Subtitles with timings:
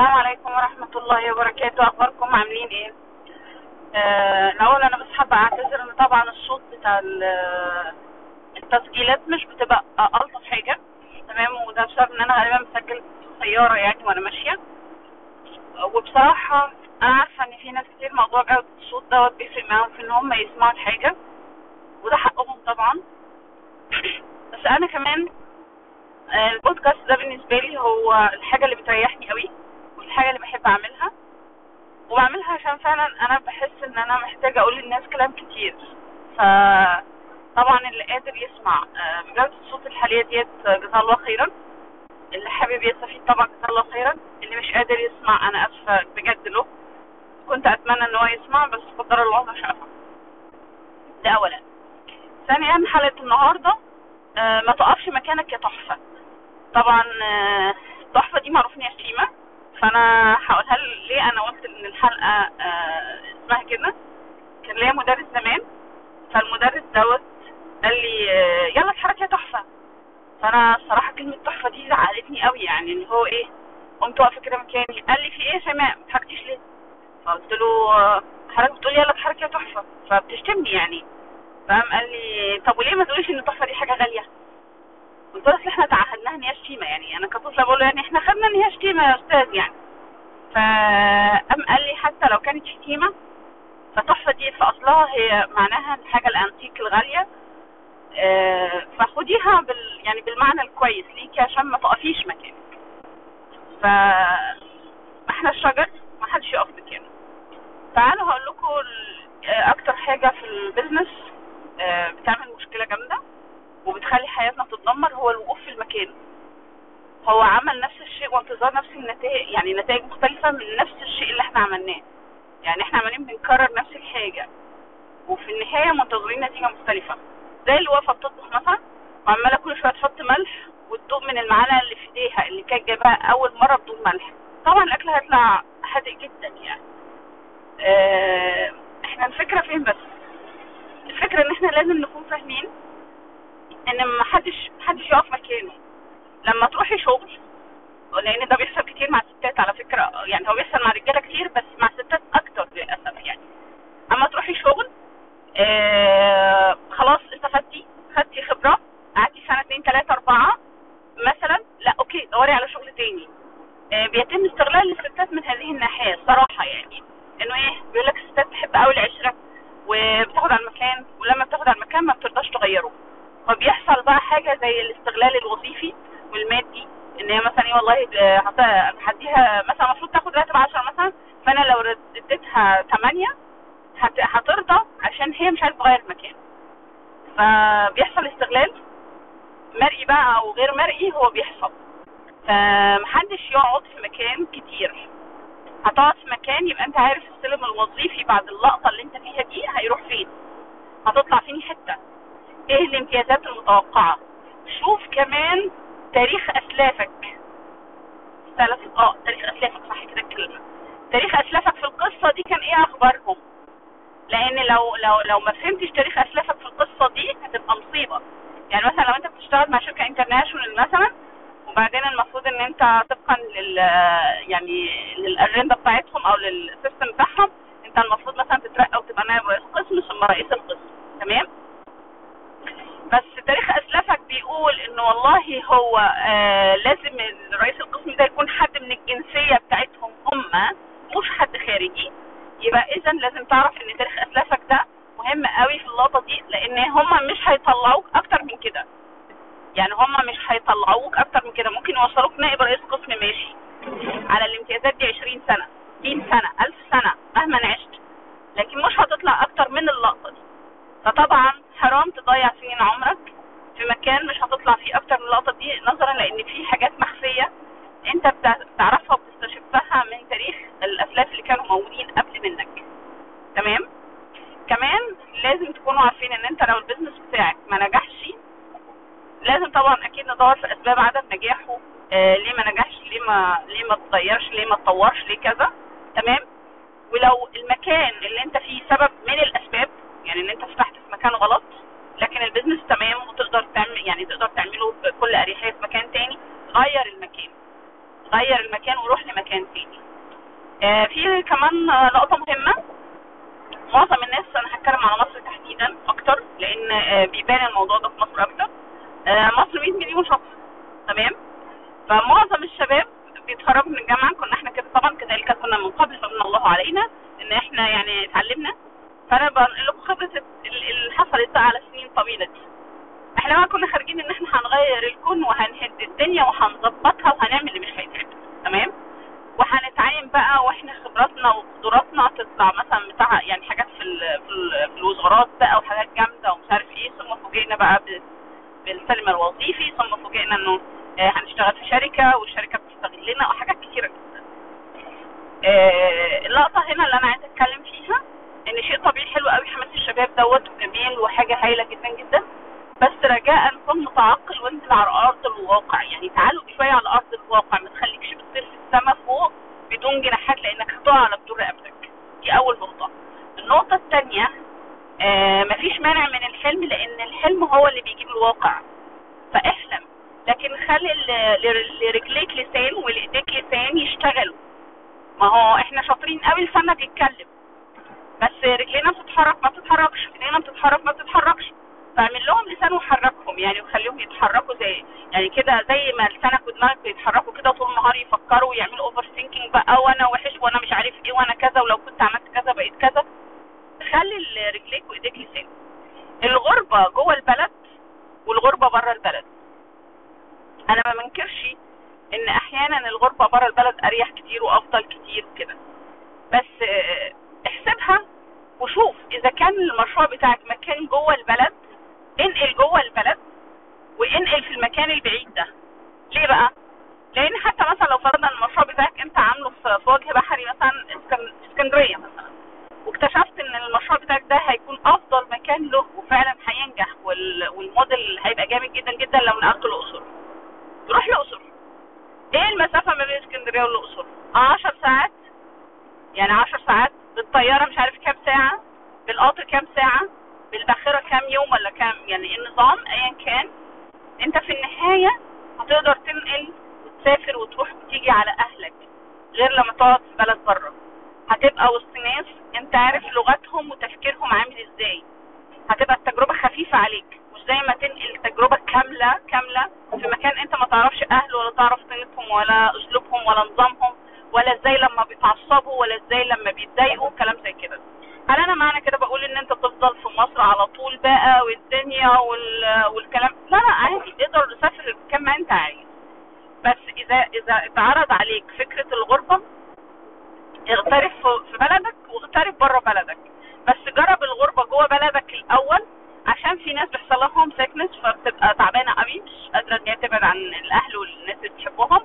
[0.00, 1.82] السلام عليكم ورحمة الله وبركاته.
[1.82, 2.92] أخباركم عاملين إيه؟
[3.94, 7.92] آه، الأول أنا بس حابة أعتذر إن طبعا الصوت بتاع ال-
[8.56, 10.78] التسجيلات مش بتبقى ألطف حاجة.
[11.28, 14.58] تمام؟ وده بسبب إن أنا غالبا مسجل في السيارة يعني وأنا ماشية.
[15.94, 16.72] وبصراحة
[17.02, 20.32] أنا عارفة إن في ناس كتير موضوع جودة الصوت دوت بيفرق معاهم في إن هم
[20.32, 21.14] يسمعوا الحاجة
[22.04, 22.92] وده حقهم طبعا.
[24.52, 25.28] بس أنا كمان
[26.32, 29.50] آه، البودكاست ده بالنسبة لي هو الحاجة اللي بتريحني قوي.
[30.00, 31.10] والحاجة اللي بحب أعملها.
[32.10, 35.74] وبعملها عشان فعلا أنا بحس إن أنا محتاجة أقول للناس كلام كتير.
[36.36, 41.46] فطبعا اللي قادر يسمع آه، بجودة الصوت الحالية ديت آه، جزاه الله خيرا.
[42.32, 44.14] اللي حابب يستفيد طبعا جزاه الله خيرا.
[44.42, 46.66] اللي مش قادر يسمع أنا آسفة بجد له.
[47.48, 49.88] كنت أتمنى إن هو يسمع بس قدر الله شاء فعل.
[51.24, 51.60] ده أولا.
[52.48, 53.74] ثانيا حلقة النهاردة
[54.36, 55.96] آه، ما تقفش مكانك يا تحفة.
[56.74, 59.28] طبعا آه، التحفة دي معروف ان هي شتيمة
[59.82, 61.86] فانا هقولها ل- ليه أنا قلت ان
[62.60, 63.94] آه، اسمها كده.
[64.66, 65.60] كان ليا مدرس زمان
[66.34, 67.20] فالمدرس دوت
[67.84, 69.64] قال لي آه، يلا اتحرك يا تحفة.
[70.42, 73.46] فأنا الصراحة كلمة تحفة دي زعلتني قوي يعني ان هو إيه
[74.00, 75.00] قمت واقفة كده مكاني.
[75.08, 76.58] قال لي في إيه يا شيماء ما اتحركتيش ليه؟
[77.24, 79.84] فقلت له آه، حضرتك بتقول يلا اتحرك يا تحفة.
[80.10, 81.04] فبتشتمني يعني.
[81.68, 84.24] فقام قال لي طب وليه ما تقوليش إن التحفة دي حاجة غالية؟
[85.34, 88.46] قلت له إحنا تعهدناها إن هي شتيمة يعني أنا كطفلة بقول له يعني إحنا خدنا
[88.46, 89.72] إن هي شتيمة يا أستاذ يعني.
[90.54, 93.14] فقام قال لي حتى لو كانت شتيمة
[93.96, 97.26] فتحفة دي في اصلها هي معناها الحاجة الأنتيك الغالية.
[98.18, 102.54] آه، فخديها بال يعني بالمعنى الكويس ليكي عشان ما تقفيش مكانك.
[103.82, 103.86] ف
[105.30, 105.86] إحنا الشجر
[106.20, 107.06] ما حدش يقف مكانه.
[107.94, 108.66] تعالوا هقول لكم
[109.48, 111.08] آه، أكتر حاجة في البيزنس
[111.80, 113.18] آه، بتعمل مشكلة جامدة
[113.86, 116.08] وبتخلي حياتنا تتدمر هو الوقوف في المكان.
[117.30, 121.60] هو عمل نفس الشيء وانتظار نفس النتائج يعني نتائج مختلفة من نفس الشيء اللي إحنا
[121.60, 122.00] عملناه.
[122.62, 124.48] يعني إحنا عمالين بنكرر نفس الحاجة
[125.28, 127.14] وفي النهاية منتظرين نتيجة مختلفة.
[127.66, 128.78] زي اللي واقفة بتطبخ مثلا
[129.26, 130.50] وعمالة كل شوية تحط ملح
[130.90, 134.30] وتدوق من المعلقة اللي في ايديها اللي كانت جايباها أول مرة بدون ملح.
[134.66, 136.82] طبعا الأكل هيطلع حادق جدا يعني.
[137.80, 138.72] آه
[139.04, 139.94] إحنا الفكرة فين بس؟
[141.06, 142.64] الفكرة إن إحنا لازم نكون فاهمين
[143.88, 145.72] إن محدش محدش يقف مكانه.
[146.54, 147.38] لما تروحي شغل
[148.24, 151.64] لأن ده بيحصل كتير مع الستات على فكرة يعني هو بيحصل مع الرجاله كتير بس
[151.78, 153.40] مع الستات أكتر للأسف يعني.
[154.12, 154.88] أما تروحي شغل
[155.56, 158.78] آه خلاص استفدتي خدتي خبرة
[159.16, 160.58] قعدتي سنة اتنين تلاتة أربعة
[161.26, 163.28] مثلا لا أوكي دوري على شغل تاني.
[163.92, 167.02] آه بيتم استغلال الستات من هذه الناحية الصراحه يعني.
[167.42, 169.34] إنه إيه بيقول لك الستات بتحب قوي العشرة
[169.86, 172.90] وبتاخد على المكان ولما بتاخد على المكان ما بترضاش تغيره.
[173.48, 175.94] فبيحصل بقى حاجة زي الاستغلال الوظيفي
[177.70, 177.94] إيه والله
[179.06, 181.12] هديها مثلا المفروض تاخد راتب 10 مثلا
[181.46, 183.26] فأنا لو اديتها 8
[183.98, 186.34] هت- هترضى عشان هي مش عايزه تغير المكان.
[187.36, 188.72] فبيحصل استغلال
[189.82, 191.72] مرئي بقى أو غير مرئي هو بيحصل.
[192.48, 195.08] فمحدش يقعد في مكان كتير.
[195.84, 200.02] هتقعد في مكان يبقى أنت عارف السلم الوظيفي بعد اللقطة اللي أنت فيها دي هيروح
[200.02, 200.28] فين.
[201.06, 201.96] هتطلع فين حتة.
[202.70, 204.18] إيه الامتيازات المتوقعة؟
[204.80, 205.70] شوف كمان
[206.14, 207.10] تاريخ أسلافك.
[208.66, 210.60] ثلاث آه تاريخ أسلافك صح كده الكلمة.
[211.12, 213.36] تاريخ أسلافك في القصة دي كان إيه أخبارهم؟
[214.28, 218.20] لأن لو لو لو ما فهمتش تاريخ أسلافك في القصة دي هتبقى مصيبة.
[218.70, 221.10] يعني مثلا لو أنت بتشتغل مع شركة international مثلا
[221.68, 223.76] وبعدين المفروض إن أنت طبقا لل
[224.50, 227.50] يعني للأجندة بتاعتهم أو لل system بتاعهم
[227.86, 230.80] أنت المفروض مثلا تترقى وتبقى نائب رئيس قسم ثم رئيس القسم.
[231.20, 231.46] تمام؟
[233.12, 237.16] بس تاريخ أسلافك بيقول إن والله هو آه لازم
[237.62, 240.44] رئيس القسم ده يكون حد من الجنسيه بتاعتهم هم
[241.18, 242.10] مش حد خارجي
[242.60, 244.80] يبقى اذا لازم تعرف ان تاريخ اسلافك ده
[245.18, 248.84] مهم قوي في اللقطه دي لأن هم مش هيطلعوك أكتر من كده
[249.74, 251.70] يعني هم مش هيطلعوك أكتر من كده.
[251.70, 253.54] ممكن يوصلوك نائب رئيس قسم ماشي.
[254.28, 255.66] على الامتيازات دي 20 سنة.
[256.00, 256.50] 60 سنة.
[256.60, 257.12] 1000 سنة.
[257.36, 258.00] مهما عشت
[258.56, 260.40] لكن مش هتطلع أكتر من اللقطة دي.
[261.04, 263.18] فطبعا حرام تضيع فيه عمرك
[263.78, 267.50] في مكان مش هتطلع فيه أكتر من اللقطة دي نظرا لأن في حاجات مخفية
[268.14, 272.84] أنت بتع- بتعرفها وبتستشفها من تاريخ الأسلاف اللي كانوا موجودين قبل منك
[273.56, 273.88] تمام
[274.68, 275.00] كمان
[275.42, 278.32] لازم تكونوا عارفين ان انت لو البيزنس بتاعك ما نجحش
[279.42, 281.78] لازم طبعا أكيد ندور في اسباب عدم نجاحه
[282.12, 285.70] آه ليه ما نجحش؟ ليه ما ليه ما اتغيرش؟ ليه ما اتطورش؟ ليه كذا؟
[286.16, 286.38] تمام؟
[287.12, 289.88] ولو المكان اللي انت فيه سبب من الأسباب
[290.24, 291.62] يعني ان انت فتحت في مكان غلط
[292.18, 296.38] لكن البيزنس تمام وتقدر تعمل يعني تقدر تعمله بكل أريحية في مكان تاني
[296.76, 297.50] غير المكان.
[298.34, 299.98] غير المكان وروح لمكان تاني.
[300.82, 302.74] آه، في كمان نقطة مهمة.
[303.94, 308.42] معظم الناس أنا هتكلم على مصر تحديدا أكتر لأن آه، بيبان الموضوع ده في مصر
[308.42, 308.68] أكتر.
[309.26, 310.40] آه، مصر 100 مليون شخص.
[311.12, 311.30] تمام؟
[312.08, 313.06] فمعظم الشباب
[313.46, 317.08] بيتخرجوا من الجامعة كنا إحنا كده طبعا كذلك كنا من قبل فمن الله علينا
[317.40, 318.72] إن إحنا يعني اتعلمنا.
[319.30, 320.30] فأنا بنقل لكم خبرة
[320.66, 322.60] ال- اللي حصلت بقى على سنين طويلة دي.
[323.38, 328.36] إحنا بقى كنا خارجين إن إحنا هنغير الكون وهنهد الدنيا وهنظبطها وهنعمل اللي مش هيتعمل
[328.64, 328.92] تمام؟
[329.58, 335.48] وهنتعين بقى وإحنا خبراتنا وقدراتنا تطلع مثلا بتاع يعني حاجات في ال في, في الوزارات
[335.60, 337.10] بقى وحاجات جامدة ومش عارف إيه.
[337.10, 338.02] ثم فوجئنا بقى
[338.84, 340.80] بالسلم الوظيفي ثم فوجئنا إنه
[341.18, 344.06] آه، هنشتغل في شركة والشركة بتستغلنا وحاجات كتيرة.
[344.06, 344.42] جدا.
[345.64, 348.20] آه، اللقطة هنا اللي أنا عايزة أتكلم فيها
[348.68, 352.42] إن شيء طبيعي حلو قوي حماس الشباب دوت وجميل وحاجة هايلة جدا جدا.
[353.02, 356.02] بس رجاء كن متعقل وانزل على أرض الواقع.
[356.02, 359.52] يعني تعالوا شوية على أرض الواقع ما تخليكش بتطير في السما فوق
[359.90, 361.92] بدون جناحات لأنك هتقع على جدور رقبتك
[362.42, 363.10] دي أول نقطة.
[363.58, 364.48] النقطة الثانية
[365.20, 366.39] آه مفيش مانع من
[366.70, 368.80] الحلم لأن الحلم هو اللي بيجيب الواقع.
[369.52, 370.04] فاحلم.
[370.48, 371.14] لكن خلي
[372.02, 374.56] لرجليك لسان ولإيديك لسان يشتغلوا.
[375.40, 377.46] ما هو إحنا شاطرين قوي لساننا بيتكلم.
[378.42, 380.28] بس رجلينا بتتحرك ما بتتحركش.
[380.34, 381.72] إيدينا بتتحرك ما بتتحركش.
[382.16, 387.52] فاعمل لهم لسان وحركهم يعني وخليهم يتحركوا زي يعني كده زي ما لسانك ودماغك بيتحركوا
[387.52, 391.80] كده طول النهار يفكروا ويعملوا overthinking بقى وأنا وحش وأنا مش عارف إيه وأنا كذا
[391.80, 393.24] ولو كنت عملت كذا بقيت كذا.
[394.12, 395.66] خلي رجليك وإيديك لسان.
[396.44, 397.70] الغربة جوه البلد
[398.46, 399.44] والغربة بره البلد.
[400.90, 401.76] أنا ما منكرش
[402.34, 405.76] إن أحيانا الغربة بره البلد أريح كتير وأفضل كتير وكده
[406.52, 407.32] بس آه،
[407.66, 408.24] احسبها
[408.80, 411.72] وشوف إذا كان المشروع بتاعك مكان جوه البلد
[412.40, 413.38] انقل جوه البلد
[414.18, 415.66] وانقل في المكان البعيد ده.
[416.32, 416.70] ليه بقى؟
[417.34, 422.16] لأن حتى مثلا لو فرضنا المشروع بتاعك أنت عامله في وجه بحري مثلا اسكن- اسكندرية
[422.16, 422.50] مثلا
[423.06, 428.92] واكتشفت ان المشروع بتاعك ده هيكون افضل مكان له وفعلا هينجح وال- والموديل هيبقى جامد
[428.92, 430.22] جدا جدا لو نقلته الاقصر
[431.10, 431.60] روح الاقصر
[432.54, 434.24] إيه المسافة ما بين اسكندرية والأقصر؟
[434.54, 435.30] 10 ساعات.
[436.34, 438.80] يعني 10 ساعات بالطيارة مش عارف كام ساعة
[439.26, 440.20] بالقطر كام ساعة
[440.72, 442.14] بالباخرة كام يوم ولا كام.
[442.26, 443.68] يعني النظام ايا كان.
[444.42, 445.30] أنت في النهاية
[445.80, 446.72] هتقدر تنقل
[447.06, 448.94] وتسافر وتروح وتيجي على أهلك
[449.54, 450.92] غير لما تقعد في بلد بره.
[451.48, 452.46] هتبقى وسط ناس
[452.76, 455.22] أنت عارف لغتهم وتفكيرهم عامل إزاي.
[455.90, 460.86] هتبقى التجربة خفيفة عليك مش زي ما تنقل تجربه كاملة كاملة في مكان انت ما
[460.86, 464.14] تعرفش أهله ولا تعرف طينتهم ولا أسلوبهم ولا نظامهم
[464.52, 468.00] ولا إزاي لما بيتعصبوا ولا إزاي لما بيتضايقوا كلام زي كده.
[468.48, 473.04] هل أنا معنى كده بقول إن أنت تفضل في مصر على طول بقى والدنيا وال...
[473.14, 475.98] والكلام؟ لا لا عادي تقدر تسافر كم ما أنت عايز.
[476.84, 479.60] بس إذا إذا اتعرض عليك فكرة الغربة
[480.90, 483.38] اغترب في- بلدك واغترب بره بلدك.
[485.00, 486.00] جوه بلدك الأول.
[486.46, 490.56] عشان في ناس بيحصل لها homesickness فبتبقى تعبانة قوي مش قادرة إن هي تبعد عن
[490.56, 492.20] الأهل والناس اللي بتحبهم.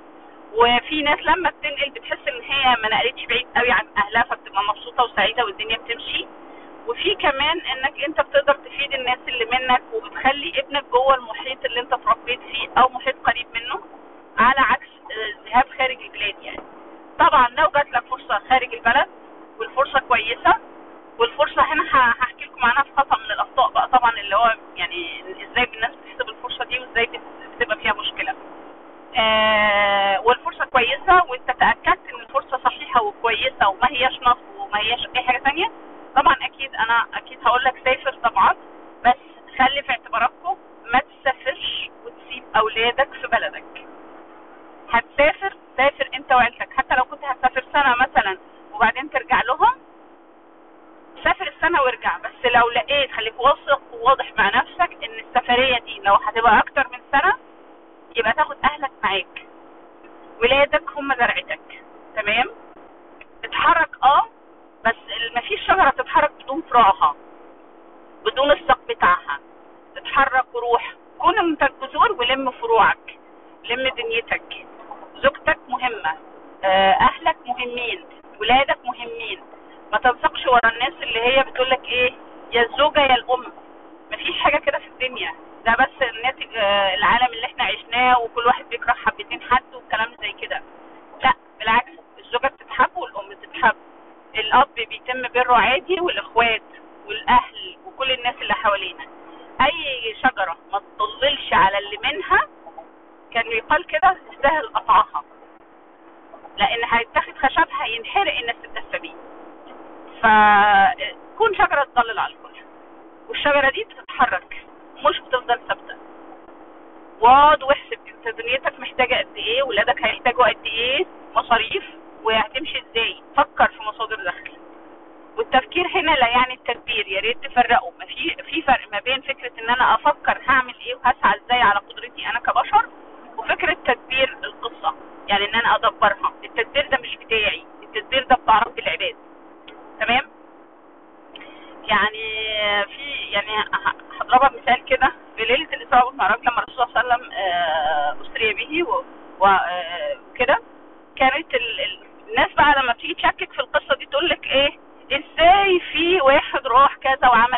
[0.54, 5.04] وفي ناس لما بتنقل بتحس إن هي ما نقلتش بعيد قوي عن أهلها فبتبقى مبسوطة
[5.04, 6.26] وسعيدة والدنيا بتمشي.
[6.88, 11.92] وفي كمان إنك أنت بتقدر تفيد الناس اللي منك وبتخلي ابنك جوه المحيط اللي أنت
[11.92, 13.80] اتربيت فيه أو محيط قريب منه
[14.38, 16.60] على عكس آه، الذهاب خارج البلاد يعني.
[17.18, 19.06] طبعا لو جات لك فرصة خارج البلد
[19.58, 20.54] والفرصه كويسه
[21.18, 25.20] والفرصه هنا ه- هحكي لكم عنها في خطا من الاخطاء بقى طبعا اللي هو يعني
[25.30, 27.20] إزاي الناس بتحسب الفرصه دي وازاي بت-
[27.60, 28.34] بتبقى فيها مشكله
[29.16, 30.20] آه
[31.08, 35.38] والفرصه كويسه وإنت تأكدت إن الفرصة صحيحة وكويسة وما هياش نصب وما هياش أي حاجة
[35.38, 35.66] تانية
[36.16, 38.54] طبعا أكيد أنا أكيد هقول لك سافر طبعا
[39.04, 39.14] بس
[39.58, 40.56] خلي في اعتباراتكم
[40.92, 43.86] ما تسافرش وتسيب أولادك في بلدك.
[44.90, 46.68] هتسافر سافر أنت وعيلتك.
[46.76, 48.38] حتى لو كنت هتسافر سنة مثلا
[48.74, 49.74] وبعدين ترجع لهم
[51.24, 52.18] سافر السنة وارجع.
[52.18, 56.98] بس لو لقيت خليك واثق وواضح مع نفسك إن السفرية دي لو هتبقى أكتر من
[57.12, 57.34] سنة
[58.16, 59.45] يبقى تاخد أهلك معاك.
[60.40, 61.82] ولادك هم زرعتك
[62.16, 62.46] تمام؟
[63.44, 64.26] اتحرك آه
[64.84, 64.94] بس
[65.36, 67.14] مفيش شجرة تتحرك بدون فروعها
[68.24, 69.38] بدون الساق بتاعها.
[69.96, 73.18] اتحرك وروح كون أنت الجذور ولم فروعك
[73.70, 74.66] لم دنيتك.
[75.16, 76.16] زوجتك مهمة.
[76.64, 78.04] آه، أهلك مهمين.
[78.40, 79.40] ولادك مهمين.
[79.92, 82.12] ما تنسقش ورا الناس اللي هي بتقولك إيه
[82.52, 83.52] يا الزوجة يا الأم.
[84.12, 85.32] مفيش حاجة كده في الدنيا.
[85.66, 90.32] ده بس الناتج آه، العالم اللي إحنا عشناه وكل واحد بيكره حبتين حد والكلام زي
[90.32, 90.62] كده.
[91.24, 93.74] لا بالعكس الزوجة بتتحب والأم بتتحب.
[94.34, 96.62] الأب بيتم بره عادي والإخوات
[97.06, 99.04] والأهل وكل الناس اللي حوالينا.
[99.60, 102.40] أي شجرة ما تضللش على اللي منها
[103.34, 105.24] كان يقال كده يستاهل قطعها.
[106.56, 109.14] لأن هيتاخد خشبها ينحرق الناس تتدفى بيه
[110.22, 112.60] فكون شجرة تضلل على الكل.
[113.28, 114.66] والشجرة دي بتتحرك.
[115.04, 115.96] مش بتفضل ثابتة.
[117.20, 121.84] واقعد واحسب انت دنيتك محتاجة قد إيه ولادك هيحتاجوا قد إيه مصاريف
[122.24, 123.22] وهتمشي إزاي.
[123.36, 124.52] فكر في مصادر دخل.
[125.36, 127.90] والتفكير هنا لا يعني التدبير يا ريت تفرقوا.
[127.98, 131.78] ما في في فرق ما بين فكرة إن أنا أفكر هعمل إيه وهسعى إزاي على
[131.80, 132.88] قدرتي أنا كبشر
[133.38, 134.94] وفكرة تدبير القصة.
[135.28, 139.16] يعني إن أنا ادبرها التدبير ده مش بتاعي التدبير ده بتاع رب العباد
[140.00, 140.22] تمام
[141.88, 142.24] يعني
[142.84, 145.42] في يعني ه- هضربها بمثال كده في
[145.96, 149.04] الاسراء والمعراج لما الرسول صلى الله عليه وسلم آه، اسري به و-
[149.40, 150.58] و- آه، وكده
[151.16, 154.78] كانت ال- ال- الناس بقى لما بتيجي تشكك في القصة دي تقول لك إيه
[155.12, 157.55] إزاي في واحد راح كذا وعمل